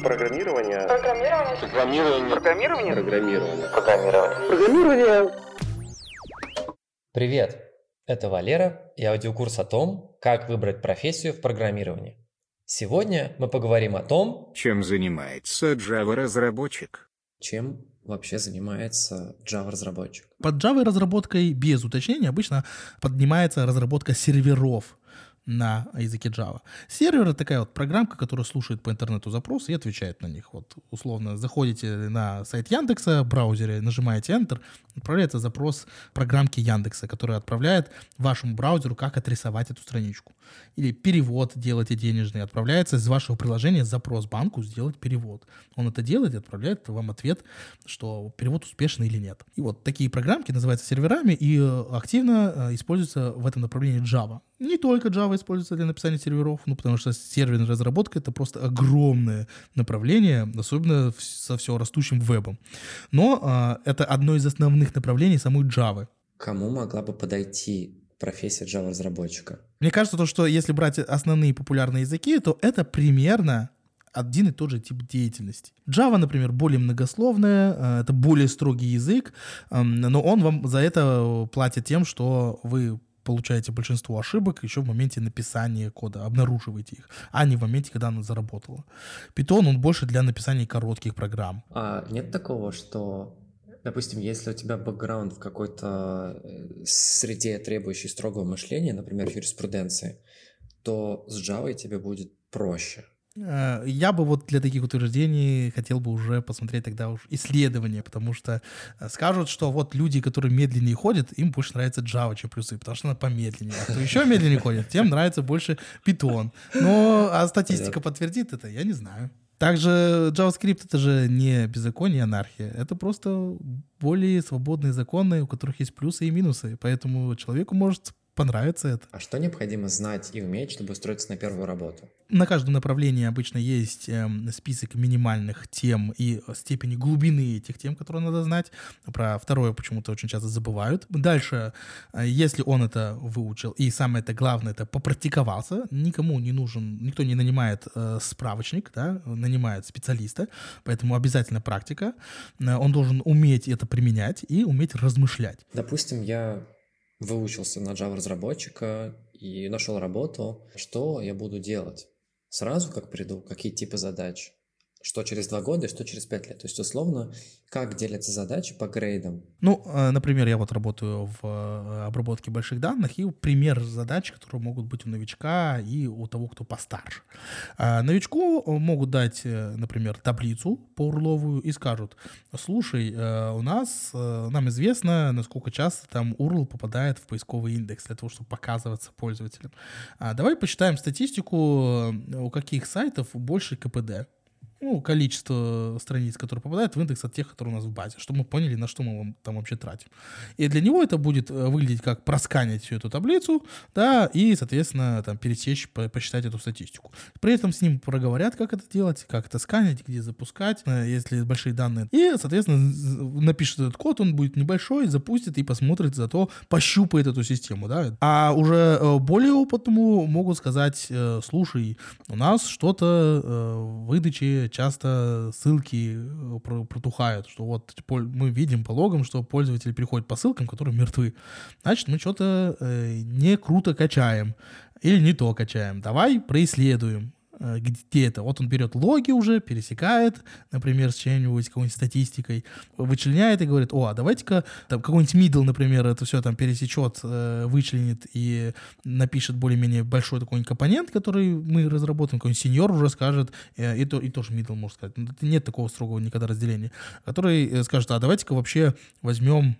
Программирование. 0.00 0.86
Программирование. 0.86 1.56
Программирование. 1.60 2.30
Программирование. 2.30 2.94
Программирование. 2.94 3.68
Программирование. 3.68 4.48
Программирование. 4.48 5.34
Привет! 7.12 7.60
Это 8.06 8.28
Валера 8.28 8.92
и 8.96 9.04
аудиокурс 9.04 9.58
о 9.58 9.64
том, 9.64 10.16
как 10.20 10.48
выбрать 10.48 10.82
профессию 10.82 11.34
в 11.34 11.40
программировании. 11.40 12.18
Сегодня 12.64 13.34
мы 13.38 13.48
поговорим 13.48 13.96
о 13.96 14.02
том, 14.02 14.52
Чем 14.54 14.82
занимается 14.82 15.72
Java-разработчик? 15.72 17.08
чем 17.40 17.84
вообще 18.04 18.38
занимается 18.38 19.36
Java-разработчик. 19.44 20.26
Под 20.42 20.54
Java 20.64 20.84
разработкой 20.84 21.52
без 21.52 21.84
уточнения 21.84 22.28
обычно 22.28 22.64
поднимается 23.00 23.66
разработка 23.66 24.14
серверов 24.14 24.96
на 25.46 25.88
языке 25.98 26.28
Java. 26.28 26.60
Сервер— 26.88 27.22
это 27.22 27.34
такая 27.34 27.60
вот 27.60 27.74
программка, 27.74 28.16
которая 28.16 28.44
слушает 28.44 28.82
по 28.82 28.90
интернету 28.90 29.30
запросы 29.30 29.72
и 29.72 29.74
отвечает 29.74 30.22
на 30.22 30.26
них. 30.26 30.52
Вот 30.52 30.74
условно 30.90 31.36
заходите 31.36 31.96
на 31.96 32.44
сайт 32.44 32.70
Яндекса 32.70 33.24
в 33.24 33.28
браузере, 33.28 33.80
нажимаете 33.80 34.32
Enter, 34.34 34.60
отправляется 34.96 35.38
запрос 35.38 35.86
программки 36.12 36.60
Яндекса, 36.60 37.08
которая 37.08 37.38
отправляет 37.38 37.90
вашему 38.18 38.54
браузеру, 38.54 38.94
как 38.94 39.16
отрисовать 39.16 39.70
эту 39.70 39.82
страничку. 39.82 40.32
Или 40.76 40.92
перевод 40.92 41.52
делаете 41.54 41.96
денежный, 41.96 42.42
отправляется 42.42 42.96
из 42.96 43.06
вашего 43.08 43.36
приложения 43.36 43.84
запрос 43.84 44.26
банку 44.26 44.62
сделать 44.62 44.96
перевод. 44.98 45.46
Он 45.74 45.88
это 45.88 46.02
делает 46.02 46.34
и 46.34 46.36
отправляет 46.36 46.88
вам 46.88 47.10
ответ, 47.10 47.42
что 47.84 48.32
перевод 48.36 48.64
успешный 48.64 49.06
или 49.08 49.18
нет. 49.18 49.42
И 49.56 49.60
вот 49.60 49.82
такие 49.82 50.08
программки 50.08 50.52
называются 50.52 50.86
серверами 50.86 51.32
и 51.32 51.58
э, 51.58 51.84
активно 51.92 52.52
э, 52.54 52.74
используются 52.74 53.32
в 53.32 53.46
этом 53.46 53.62
направлении 53.62 54.02
Java. 54.02 54.40
Не 54.62 54.78
только 54.78 55.08
Java 55.08 55.34
используется 55.34 55.74
для 55.74 55.86
написания 55.86 56.18
серверов, 56.18 56.60
ну, 56.66 56.76
потому 56.76 56.96
что 56.96 57.12
серверная 57.12 57.66
разработка— 57.66 58.18
это 58.20 58.30
просто 58.30 58.64
огромное 58.64 59.48
направление, 59.74 60.48
особенно 60.56 61.12
со 61.18 61.56
все 61.56 61.76
растущим 61.78 62.20
вебом. 62.20 62.60
Но 63.10 63.40
а, 63.42 63.80
это 63.84 64.04
одно 64.04 64.36
из 64.36 64.46
основных 64.46 64.94
направлений 64.94 65.38
самой 65.38 65.64
Java. 65.64 66.06
Кому 66.36 66.70
могла 66.70 67.02
бы 67.02 67.12
подойти 67.12 67.98
профессия 68.20 68.64
Java-разработчика? 68.64 69.58
Мне 69.80 69.90
кажется, 69.90 70.16
то, 70.16 70.26
что 70.26 70.46
если 70.46 70.70
брать 70.70 71.00
основные 71.00 71.52
популярные 71.52 72.02
языки, 72.02 72.38
то 72.38 72.56
это 72.62 72.84
примерно 72.84 73.70
один 74.12 74.46
и 74.46 74.52
тот 74.52 74.70
же 74.70 74.78
тип 74.78 75.02
деятельности. 75.02 75.72
Java, 75.88 76.18
например, 76.18 76.52
более 76.52 76.78
многословная, 76.78 77.74
э, 77.76 78.00
это 78.02 78.12
более 78.12 78.46
строгий 78.46 78.86
язык, 78.86 79.32
но 79.70 80.22
он 80.22 80.40
вам 80.40 80.68
за 80.68 80.78
это 80.78 81.48
платит 81.52 81.84
тем, 81.84 82.04
что 82.04 82.60
вы 82.62 83.00
получаете 83.22 83.72
большинство 83.72 84.18
ошибок 84.18 84.62
еще 84.62 84.80
в 84.80 84.86
моменте 84.86 85.20
написания 85.20 85.90
кода, 85.90 86.24
обнаруживаете 86.24 86.96
их, 86.96 87.08
а 87.30 87.44
не 87.44 87.56
в 87.56 87.60
моменте, 87.62 87.90
когда 87.92 88.08
она 88.08 88.22
заработала. 88.22 88.84
Python, 89.34 89.68
он 89.68 89.80
больше 89.80 90.06
для 90.06 90.22
написания 90.22 90.66
коротких 90.66 91.14
программ. 91.14 91.64
А 91.70 92.04
нет 92.10 92.30
такого, 92.30 92.72
что, 92.72 93.38
допустим, 93.84 94.20
если 94.20 94.50
у 94.50 94.54
тебя 94.54 94.76
бэкграунд 94.76 95.34
в 95.34 95.38
какой-то 95.38 96.40
э, 96.42 96.84
среде, 96.84 97.58
требующей 97.58 98.08
строгого 98.08 98.44
мышления, 98.44 98.92
например, 98.92 99.28
юриспруденции, 99.28 100.18
то 100.82 101.24
с 101.28 101.48
Java 101.48 101.72
тебе 101.74 101.98
будет 101.98 102.32
проще. 102.50 103.04
Э, 103.36 103.82
Я 103.86 104.12
бы 104.12 104.24
вот 104.24 104.46
для 104.46 104.60
таких 104.60 104.82
утверждений 104.82 105.70
хотел 105.70 106.00
бы 106.00 106.10
уже 106.10 106.42
посмотреть 106.42 106.84
тогда 106.84 107.08
уж 107.08 107.20
исследования, 107.30 108.02
потому 108.02 108.34
что 108.34 108.62
э, 109.00 109.08
скажут, 109.08 109.48
что 109.48 109.70
вот 109.70 109.94
люди, 109.94 110.20
которые 110.20 110.52
медленнее 110.52 110.94
ходят, 110.94 111.32
им 111.32 111.50
больше 111.50 111.74
нравится 111.74 112.00
Java, 112.00 112.34
чем 112.36 112.50
плюсы, 112.50 112.78
потому 112.78 112.94
что 112.94 113.08
она 113.08 113.14
помедленнее. 113.14 113.76
А 113.80 113.92
кто 113.92 114.00
еще 114.00 114.24
медленнее 114.26 114.58
ходит, 114.60 114.88
тем 114.88 115.08
нравится 115.08 115.42
больше 115.42 115.78
Python. 116.06 116.50
Но 116.74 117.28
а 117.32 117.46
статистика 117.48 118.00
подтвердит 118.00 118.52
это, 118.52 118.68
я 118.68 118.82
не 118.82 118.92
знаю. 118.92 119.30
Также 119.58 120.32
JavaScript 120.34 120.86
это 120.86 120.98
же 120.98 121.28
не 121.28 121.68
беззаконие, 121.68 122.18
и 122.18 122.22
анархия. 122.22 122.70
Это 122.72 122.96
просто 122.96 123.56
более 124.00 124.42
свободные 124.42 124.92
законы, 124.92 125.42
у 125.42 125.46
которых 125.46 125.78
есть 125.78 125.94
плюсы 125.94 126.26
и 126.26 126.32
минусы. 126.32 126.76
Поэтому 126.80 127.32
человеку 127.36 127.76
может 127.76 128.12
понравиться 128.34 128.88
это. 128.88 129.06
А 129.10 129.20
что 129.20 129.38
необходимо 129.38 129.88
знать 129.88 130.30
и 130.32 130.42
уметь, 130.42 130.72
чтобы 130.72 130.92
устроиться 130.92 131.30
на 131.30 131.36
первую 131.36 131.66
работу? 131.66 132.08
На 132.28 132.46
каждом 132.46 132.72
направлении 132.72 133.26
обычно 133.26 133.58
есть 133.58 134.08
эм, 134.08 134.50
список 134.52 134.94
минимальных 134.94 135.68
тем 135.68 136.14
и 136.16 136.40
степени 136.54 136.96
глубины 136.96 137.58
этих 137.58 137.76
тем, 137.76 137.94
которые 137.94 138.24
надо 138.24 138.42
знать. 138.42 138.72
Про 139.12 139.38
второе 139.38 139.74
почему-то 139.74 140.12
очень 140.12 140.28
часто 140.28 140.48
забывают. 140.48 141.04
Дальше, 141.10 141.74
э, 142.14 142.26
если 142.26 142.62
он 142.64 142.82
это 142.82 143.18
выучил, 143.20 143.72
и 143.72 143.90
самое 143.90 144.22
это 144.22 144.32
главное, 144.32 144.72
это 144.72 144.86
попрактиковался, 144.86 145.84
никому 145.90 146.40
не 146.40 146.52
нужен, 146.52 146.98
никто 147.02 147.22
не 147.22 147.34
нанимает 147.34 147.86
э, 147.94 148.18
справочник, 148.22 148.92
да, 148.94 149.20
нанимает 149.26 149.84
специалиста, 149.84 150.48
поэтому 150.84 151.14
обязательно 151.16 151.60
практика. 151.60 152.14
Э, 152.60 152.76
Он 152.76 152.92
должен 152.92 153.20
уметь 153.26 153.68
это 153.68 153.84
применять 153.84 154.42
и 154.48 154.64
уметь 154.64 154.94
размышлять. 154.94 155.58
Допустим, 155.74 156.22
я 156.22 156.62
выучился 157.22 157.80
на 157.80 157.90
Java-разработчика 157.90 159.16
и 159.32 159.68
нашел 159.68 159.98
работу. 159.98 160.68
Что 160.74 161.20
я 161.20 161.34
буду 161.34 161.58
делать? 161.58 162.08
Сразу 162.48 162.92
как 162.92 163.10
приду? 163.10 163.40
Какие 163.40 163.72
типы 163.72 163.96
задач? 163.96 164.52
Что 165.02 165.24
через 165.24 165.48
два 165.48 165.60
года 165.60 165.88
что 165.88 166.04
через 166.04 166.26
пять 166.26 166.48
лет? 166.48 166.60
То 166.60 166.66
есть, 166.66 166.78
условно, 166.78 167.32
как 167.68 167.96
делятся 167.96 168.30
задачи 168.30 168.74
по 168.74 168.86
грейдам? 168.86 169.42
Ну, 169.60 169.82
э, 169.84 170.10
например, 170.10 170.46
я 170.46 170.56
вот 170.56 170.70
работаю 170.70 171.26
в 171.26 171.38
э, 171.42 172.04
обработке 172.06 172.50
больших 172.50 172.78
данных, 172.78 173.18
и 173.18 173.28
пример 173.30 173.82
задач, 173.82 174.30
которые 174.30 174.62
могут 174.62 174.86
быть 174.86 175.04
у 175.04 175.08
новичка 175.08 175.80
и 175.80 176.06
у 176.06 176.26
того, 176.28 176.46
кто 176.48 176.64
постарше. 176.64 177.22
А 177.76 178.02
Новичку 178.02 178.78
могут 178.78 179.10
дать, 179.10 179.40
э, 179.44 179.74
например, 179.76 180.16
таблицу 180.18 180.76
по 180.94 181.08
урловую 181.08 181.60
и 181.62 181.72
скажут, 181.72 182.16
слушай, 182.56 183.12
э, 183.12 183.50
у 183.50 183.62
нас, 183.62 184.10
э, 184.14 184.48
нам 184.50 184.68
известно, 184.68 185.32
насколько 185.32 185.72
часто 185.72 186.08
там 186.08 186.34
URL 186.38 186.66
попадает 186.66 187.18
в 187.18 187.22
поисковый 187.22 187.74
индекс 187.74 188.06
для 188.06 188.14
того, 188.14 188.28
чтобы 188.28 188.48
показываться 188.48 189.10
пользователям. 189.16 189.72
А 190.18 190.34
Давай 190.34 190.56
посчитаем 190.56 190.96
статистику, 190.96 192.12
э, 192.12 192.36
у 192.36 192.50
каких 192.50 192.86
сайтов 192.86 193.28
больше 193.32 193.76
КПД 193.76 194.28
ну, 194.82 195.00
количество 195.00 195.96
страниц, 196.00 196.36
которые 196.36 196.60
попадают 196.60 196.96
в 196.96 197.00
индекс 197.00 197.24
от 197.24 197.32
тех, 197.32 197.48
которые 197.48 197.72
у 197.72 197.76
нас 197.76 197.86
в 197.86 197.90
базе, 197.90 198.16
чтобы 198.18 198.40
мы 198.40 198.44
поняли, 198.44 198.74
на 198.74 198.88
что 198.88 199.04
мы 199.04 199.34
там 199.42 199.56
вообще 199.56 199.76
тратим. 199.76 200.08
И 200.56 200.66
для 200.66 200.80
него 200.80 201.02
это 201.02 201.16
будет 201.18 201.50
э, 201.50 201.68
выглядеть 201.68 202.02
как 202.02 202.24
просканить 202.24 202.82
всю 202.82 202.96
эту 202.96 203.08
таблицу, 203.08 203.64
да, 203.94 204.26
и, 204.26 204.56
соответственно, 204.56 205.22
там 205.22 205.38
пересечь, 205.38 205.88
по- 205.88 206.08
посчитать 206.08 206.44
эту 206.44 206.58
статистику. 206.58 207.12
При 207.40 207.54
этом 207.54 207.72
с 207.72 207.80
ним 207.80 208.00
проговорят, 208.00 208.56
как 208.56 208.72
это 208.72 208.82
делать, 208.92 209.24
как 209.28 209.46
это 209.46 209.60
сканить, 209.60 210.06
где 210.06 210.20
запускать, 210.20 210.82
э, 210.84 211.06
если 211.08 211.42
большие 211.42 211.72
данные. 211.72 212.08
И, 212.10 212.34
соответственно, 212.36 213.40
напишет 213.40 213.78
этот 213.78 213.96
код, 213.96 214.20
он 214.20 214.34
будет 214.34 214.56
небольшой, 214.56 215.06
запустит 215.06 215.58
и 215.58 215.62
посмотрит, 215.62 216.16
зато 216.16 216.50
пощупает 216.68 217.28
эту 217.28 217.44
систему, 217.44 217.86
да. 217.86 218.16
А 218.20 218.52
уже 218.52 218.98
э, 219.00 219.18
более 219.18 219.52
опытному 219.52 220.26
могут 220.26 220.56
сказать, 220.56 221.08
слушай, 221.44 221.96
у 222.28 222.34
нас 222.34 222.66
что-то 222.66 223.40
в 223.44 224.06
выдаче 224.06 224.68
часто 224.72 225.50
ссылки 225.54 226.16
э, 226.16 226.58
про- 226.64 226.84
протухают, 226.84 227.46
что 227.48 227.64
вот 227.64 227.94
пол- 228.06 228.22
мы 228.22 228.50
видим 228.50 228.84
по 228.84 228.92
логам, 228.92 229.24
что 229.24 229.42
пользователи 229.42 229.92
переходят 229.92 230.26
по 230.26 230.36
ссылкам, 230.36 230.66
которые 230.66 230.94
мертвы. 230.96 231.34
Значит, 231.82 232.08
мы 232.08 232.18
что-то 232.18 232.76
э, 232.80 233.20
не 233.24 233.56
круто 233.56 233.94
качаем 233.94 234.54
или 235.02 235.20
не 235.20 235.32
то 235.32 235.54
качаем. 235.54 236.00
Давай 236.00 236.40
происследуем 236.40 237.32
где 237.58 238.26
это. 238.26 238.42
Вот 238.42 238.60
он 238.60 238.68
берет 238.68 238.94
логи 238.94 239.30
уже, 239.30 239.60
пересекает, 239.60 240.42
например, 240.70 241.12
с 241.12 241.16
чем-нибудь, 241.16 241.68
какой-нибудь 241.68 241.94
статистикой, 241.94 242.64
вычленяет 242.96 243.60
и 243.62 243.66
говорит, 243.66 243.92
о, 243.92 244.06
а 244.06 244.14
давайте-ка 244.14 244.64
там 244.88 245.00
какой-нибудь 245.00 245.34
middle, 245.34 245.62
например, 245.62 246.06
это 246.06 246.24
все 246.24 246.40
там 246.42 246.56
пересечет, 246.56 247.20
э, 247.22 247.66
вычленит 247.66 248.26
и 248.32 248.72
напишет 249.04 249.56
более-менее 249.56 250.02
большой 250.02 250.40
такой 250.40 250.62
компонент, 250.64 251.10
который 251.10 251.48
мы 251.48 251.88
разработаем, 251.88 252.40
какой-нибудь 252.40 252.62
сеньор 252.62 252.90
уже 252.92 253.08
скажет, 253.08 253.52
э, 253.76 253.98
и, 253.98 254.04
то, 254.04 254.18
и 254.18 254.30
тоже 254.30 254.52
middle, 254.52 254.74
можно 254.74 254.94
сказать. 254.94 255.16
Ну, 255.16 255.28
Нет 255.40 255.64
такого 255.64 255.88
строгого 255.88 256.18
никогда 256.18 256.46
разделения. 256.46 256.90
Который 257.24 257.66
э, 257.66 257.82
скажет, 257.84 258.10
а 258.10 258.18
давайте-ка 258.18 258.54
вообще 258.54 258.94
возьмем 259.20 259.76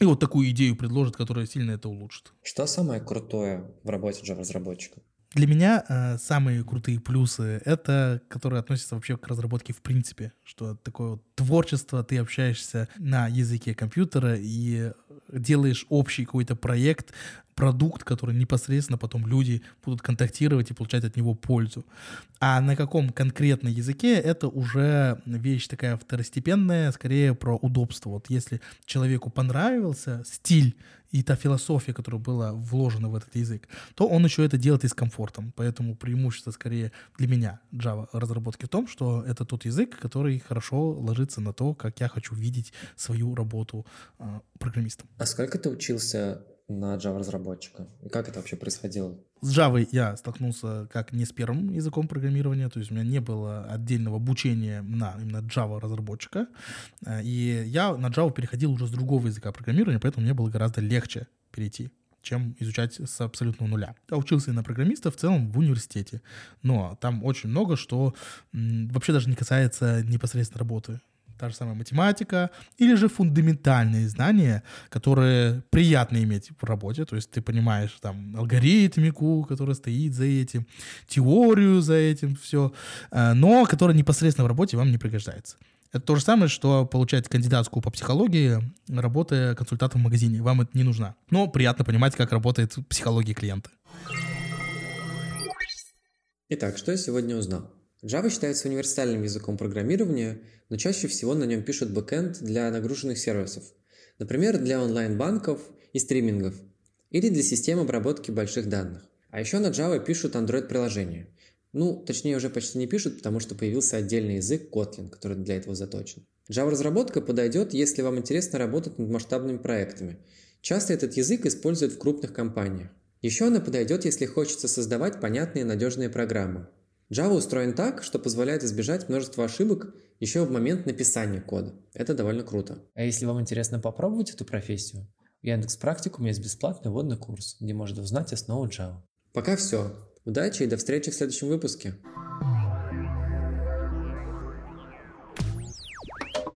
и 0.00 0.04
вот 0.04 0.20
такую 0.20 0.48
идею 0.50 0.76
предложит, 0.76 1.16
которая 1.16 1.46
сильно 1.46 1.72
это 1.72 1.88
улучшит. 1.88 2.32
Что 2.42 2.66
самое 2.66 3.00
крутое 3.00 3.64
в 3.82 3.90
работе 3.90 4.22
Java-разработчика? 4.22 5.00
Для 5.34 5.46
меня 5.46 5.84
э, 5.88 6.16
самые 6.18 6.64
крутые 6.64 7.00
плюсы 7.00 7.60
это, 7.64 8.22
которые 8.28 8.60
относятся 8.60 8.94
вообще 8.94 9.18
к 9.18 9.26
разработке 9.26 9.74
в 9.74 9.82
принципе, 9.82 10.32
что 10.42 10.74
такое 10.76 11.10
вот 11.10 11.22
творчество, 11.34 12.02
ты 12.02 12.16
общаешься 12.18 12.88
на 12.96 13.28
языке 13.28 13.74
компьютера 13.74 14.36
и 14.38 14.92
делаешь 15.30 15.84
общий 15.90 16.24
какой-то 16.24 16.56
проект 16.56 17.12
продукт, 17.58 18.04
который 18.04 18.36
непосредственно 18.36 18.98
потом 18.98 19.26
люди 19.26 19.62
будут 19.84 20.00
контактировать 20.00 20.70
и 20.70 20.74
получать 20.74 21.02
от 21.02 21.16
него 21.16 21.34
пользу. 21.34 21.84
А 22.38 22.60
на 22.60 22.76
каком 22.76 23.10
конкретно 23.10 23.66
языке 23.66 24.14
это 24.14 24.46
уже 24.46 25.20
вещь 25.26 25.66
такая 25.66 25.96
второстепенная, 25.96 26.92
скорее 26.92 27.34
про 27.34 27.56
удобство. 27.56 28.10
Вот 28.10 28.30
если 28.30 28.60
человеку 28.84 29.28
понравился 29.30 30.22
стиль 30.24 30.76
и 31.10 31.24
та 31.24 31.34
философия, 31.34 31.92
которая 31.92 32.20
была 32.20 32.52
вложена 32.52 33.08
в 33.08 33.16
этот 33.16 33.34
язык, 33.34 33.66
то 33.96 34.06
он 34.06 34.24
еще 34.24 34.44
это 34.44 34.56
делает 34.56 34.84
и 34.84 34.88
с 34.88 34.94
комфортом. 34.94 35.52
Поэтому 35.56 35.96
преимущество 35.96 36.52
скорее 36.52 36.92
для 37.16 37.26
меня 37.26 37.60
Java 37.72 38.06
разработки 38.12 38.66
в 38.66 38.68
том, 38.68 38.86
что 38.86 39.24
это 39.26 39.44
тот 39.44 39.64
язык, 39.64 39.98
который 39.98 40.38
хорошо 40.38 40.92
ложится 40.92 41.40
на 41.40 41.52
то, 41.52 41.74
как 41.74 41.98
я 41.98 42.06
хочу 42.06 42.36
видеть 42.36 42.72
свою 42.94 43.34
работу 43.34 43.84
э, 44.20 44.40
программистом. 44.60 45.08
А 45.18 45.26
сколько 45.26 45.58
ты 45.58 45.70
учился 45.70 46.44
на 46.68 46.96
Java 46.96 47.18
разработчика? 47.18 47.86
И 48.02 48.08
как 48.08 48.28
это 48.28 48.38
вообще 48.38 48.56
происходило? 48.56 49.18
С 49.40 49.56
Java 49.56 49.86
я 49.90 50.16
столкнулся 50.16 50.88
как 50.92 51.12
не 51.12 51.24
с 51.24 51.32
первым 51.32 51.70
языком 51.72 52.08
программирования, 52.08 52.68
то 52.68 52.78
есть 52.78 52.90
у 52.90 52.94
меня 52.94 53.04
не 53.04 53.20
было 53.20 53.64
отдельного 53.64 54.16
обучения 54.16 54.82
на 54.82 55.16
именно 55.20 55.38
Java 55.38 55.80
разработчика, 55.80 56.48
э, 57.06 57.22
и 57.22 57.64
я 57.66 57.96
на 57.96 58.08
Java 58.08 58.32
переходил 58.32 58.72
уже 58.72 58.86
с 58.86 58.90
другого 58.90 59.26
языка 59.26 59.52
программирования, 59.52 59.98
поэтому 59.98 60.24
мне 60.24 60.34
было 60.34 60.50
гораздо 60.50 60.80
легче 60.80 61.26
перейти 61.50 61.90
чем 62.20 62.56
изучать 62.58 63.00
с 63.00 63.20
абсолютного 63.20 63.70
нуля. 63.70 63.94
Я 64.10 64.16
учился 64.16 64.50
и 64.50 64.54
на 64.54 64.62
программиста 64.62 65.10
в 65.10 65.16
целом 65.16 65.50
в 65.50 65.58
университете, 65.58 66.20
но 66.62 66.98
там 67.00 67.24
очень 67.24 67.48
много, 67.48 67.76
что 67.76 68.12
вообще 68.52 69.12
даже 69.12 69.30
не 69.30 69.36
касается 69.36 70.02
непосредственно 70.04 70.58
работы 70.58 71.00
та 71.38 71.48
же 71.48 71.54
самая 71.54 71.74
математика, 71.74 72.50
или 72.76 72.94
же 72.94 73.08
фундаментальные 73.08 74.08
знания, 74.08 74.62
которые 74.88 75.62
приятно 75.70 76.22
иметь 76.22 76.50
в 76.60 76.64
работе, 76.64 77.04
то 77.04 77.16
есть 77.16 77.30
ты 77.30 77.40
понимаешь 77.40 77.96
там 78.00 78.36
алгоритмику, 78.36 79.44
которая 79.48 79.74
стоит 79.74 80.14
за 80.14 80.24
этим, 80.24 80.66
теорию 81.06 81.80
за 81.80 81.94
этим, 81.94 82.36
все, 82.36 82.72
э, 83.10 83.32
но 83.34 83.64
которая 83.66 83.96
непосредственно 83.96 84.44
в 84.44 84.48
работе 84.48 84.76
вам 84.76 84.90
не 84.90 84.98
пригождается. 84.98 85.56
Это 85.92 86.04
то 86.04 86.16
же 86.16 86.22
самое, 86.22 86.48
что 86.48 86.84
получать 86.84 87.28
кандидатскую 87.28 87.82
по 87.82 87.90
психологии, 87.90 88.58
работая 88.88 89.54
консультантом 89.54 90.02
в 90.02 90.04
магазине. 90.04 90.42
Вам 90.42 90.60
это 90.60 90.76
не 90.76 90.82
нужно. 90.82 91.14
Но 91.30 91.48
приятно 91.48 91.84
понимать, 91.84 92.14
как 92.14 92.32
работает 92.32 92.76
психология 92.88 93.32
клиента. 93.32 93.70
Итак, 96.50 96.76
что 96.76 96.92
я 96.92 96.98
сегодня 96.98 97.36
узнал? 97.36 97.70
Java 98.02 98.30
считается 98.30 98.68
универсальным 98.68 99.24
языком 99.24 99.56
программирования, 99.56 100.40
но 100.68 100.76
чаще 100.76 101.08
всего 101.08 101.34
на 101.34 101.44
нем 101.44 101.64
пишут 101.64 101.90
бэкэнд 101.90 102.38
для 102.40 102.70
нагруженных 102.70 103.18
сервисов, 103.18 103.64
например, 104.20 104.58
для 104.58 104.80
онлайн-банков 104.80 105.60
и 105.92 105.98
стримингов, 105.98 106.54
или 107.10 107.28
для 107.28 107.42
систем 107.42 107.80
обработки 107.80 108.30
больших 108.30 108.68
данных. 108.68 109.02
А 109.30 109.40
еще 109.40 109.58
на 109.58 109.68
Java 109.68 110.02
пишут 110.04 110.36
Android-приложения. 110.36 111.26
Ну, 111.72 111.96
точнее, 111.96 112.36
уже 112.36 112.50
почти 112.50 112.78
не 112.78 112.86
пишут, 112.86 113.18
потому 113.18 113.40
что 113.40 113.56
появился 113.56 113.96
отдельный 113.96 114.36
язык 114.36 114.70
Kotlin, 114.72 115.10
который 115.10 115.36
для 115.36 115.56
этого 115.56 115.74
заточен. 115.74 116.24
Java-разработка 116.48 117.20
подойдет, 117.20 117.74
если 117.74 118.02
вам 118.02 118.18
интересно 118.18 118.58
работать 118.60 118.98
над 118.98 119.10
масштабными 119.10 119.58
проектами. 119.58 120.18
Часто 120.60 120.92
этот 120.92 121.16
язык 121.16 121.44
используют 121.46 121.94
в 121.94 121.98
крупных 121.98 122.32
компаниях. 122.32 122.90
Еще 123.22 123.46
она 123.46 123.60
подойдет, 123.60 124.04
если 124.04 124.24
хочется 124.24 124.68
создавать 124.68 125.20
понятные 125.20 125.62
и 125.62 125.66
надежные 125.66 126.08
программы. 126.08 126.68
Java 127.10 127.34
устроен 127.34 127.74
так, 127.74 128.02
что 128.02 128.18
позволяет 128.18 128.64
избежать 128.64 129.08
множества 129.08 129.44
ошибок 129.44 129.94
еще 130.20 130.44
в 130.44 130.50
момент 130.50 130.84
написания 130.84 131.40
кода. 131.40 131.74
Это 131.94 132.12
довольно 132.14 132.42
круто. 132.42 132.84
А 132.94 133.02
если 133.02 133.24
вам 133.24 133.40
интересно 133.40 133.80
попробовать 133.80 134.30
эту 134.30 134.44
профессию, 134.44 135.06
в 135.42 135.46
Яндекс 135.46 135.76
Практикум 135.76 136.26
есть 136.26 136.42
бесплатный 136.42 136.90
вводный 136.90 137.16
курс, 137.16 137.56
где 137.60 137.72
можно 137.72 138.02
узнать 138.02 138.32
основу 138.32 138.66
Java. 138.66 139.00
Пока 139.32 139.56
все. 139.56 139.92
Удачи 140.24 140.64
и 140.64 140.66
до 140.66 140.76
встречи 140.76 141.10
в 141.10 141.14
следующем 141.14 141.48
выпуске. 141.48 141.94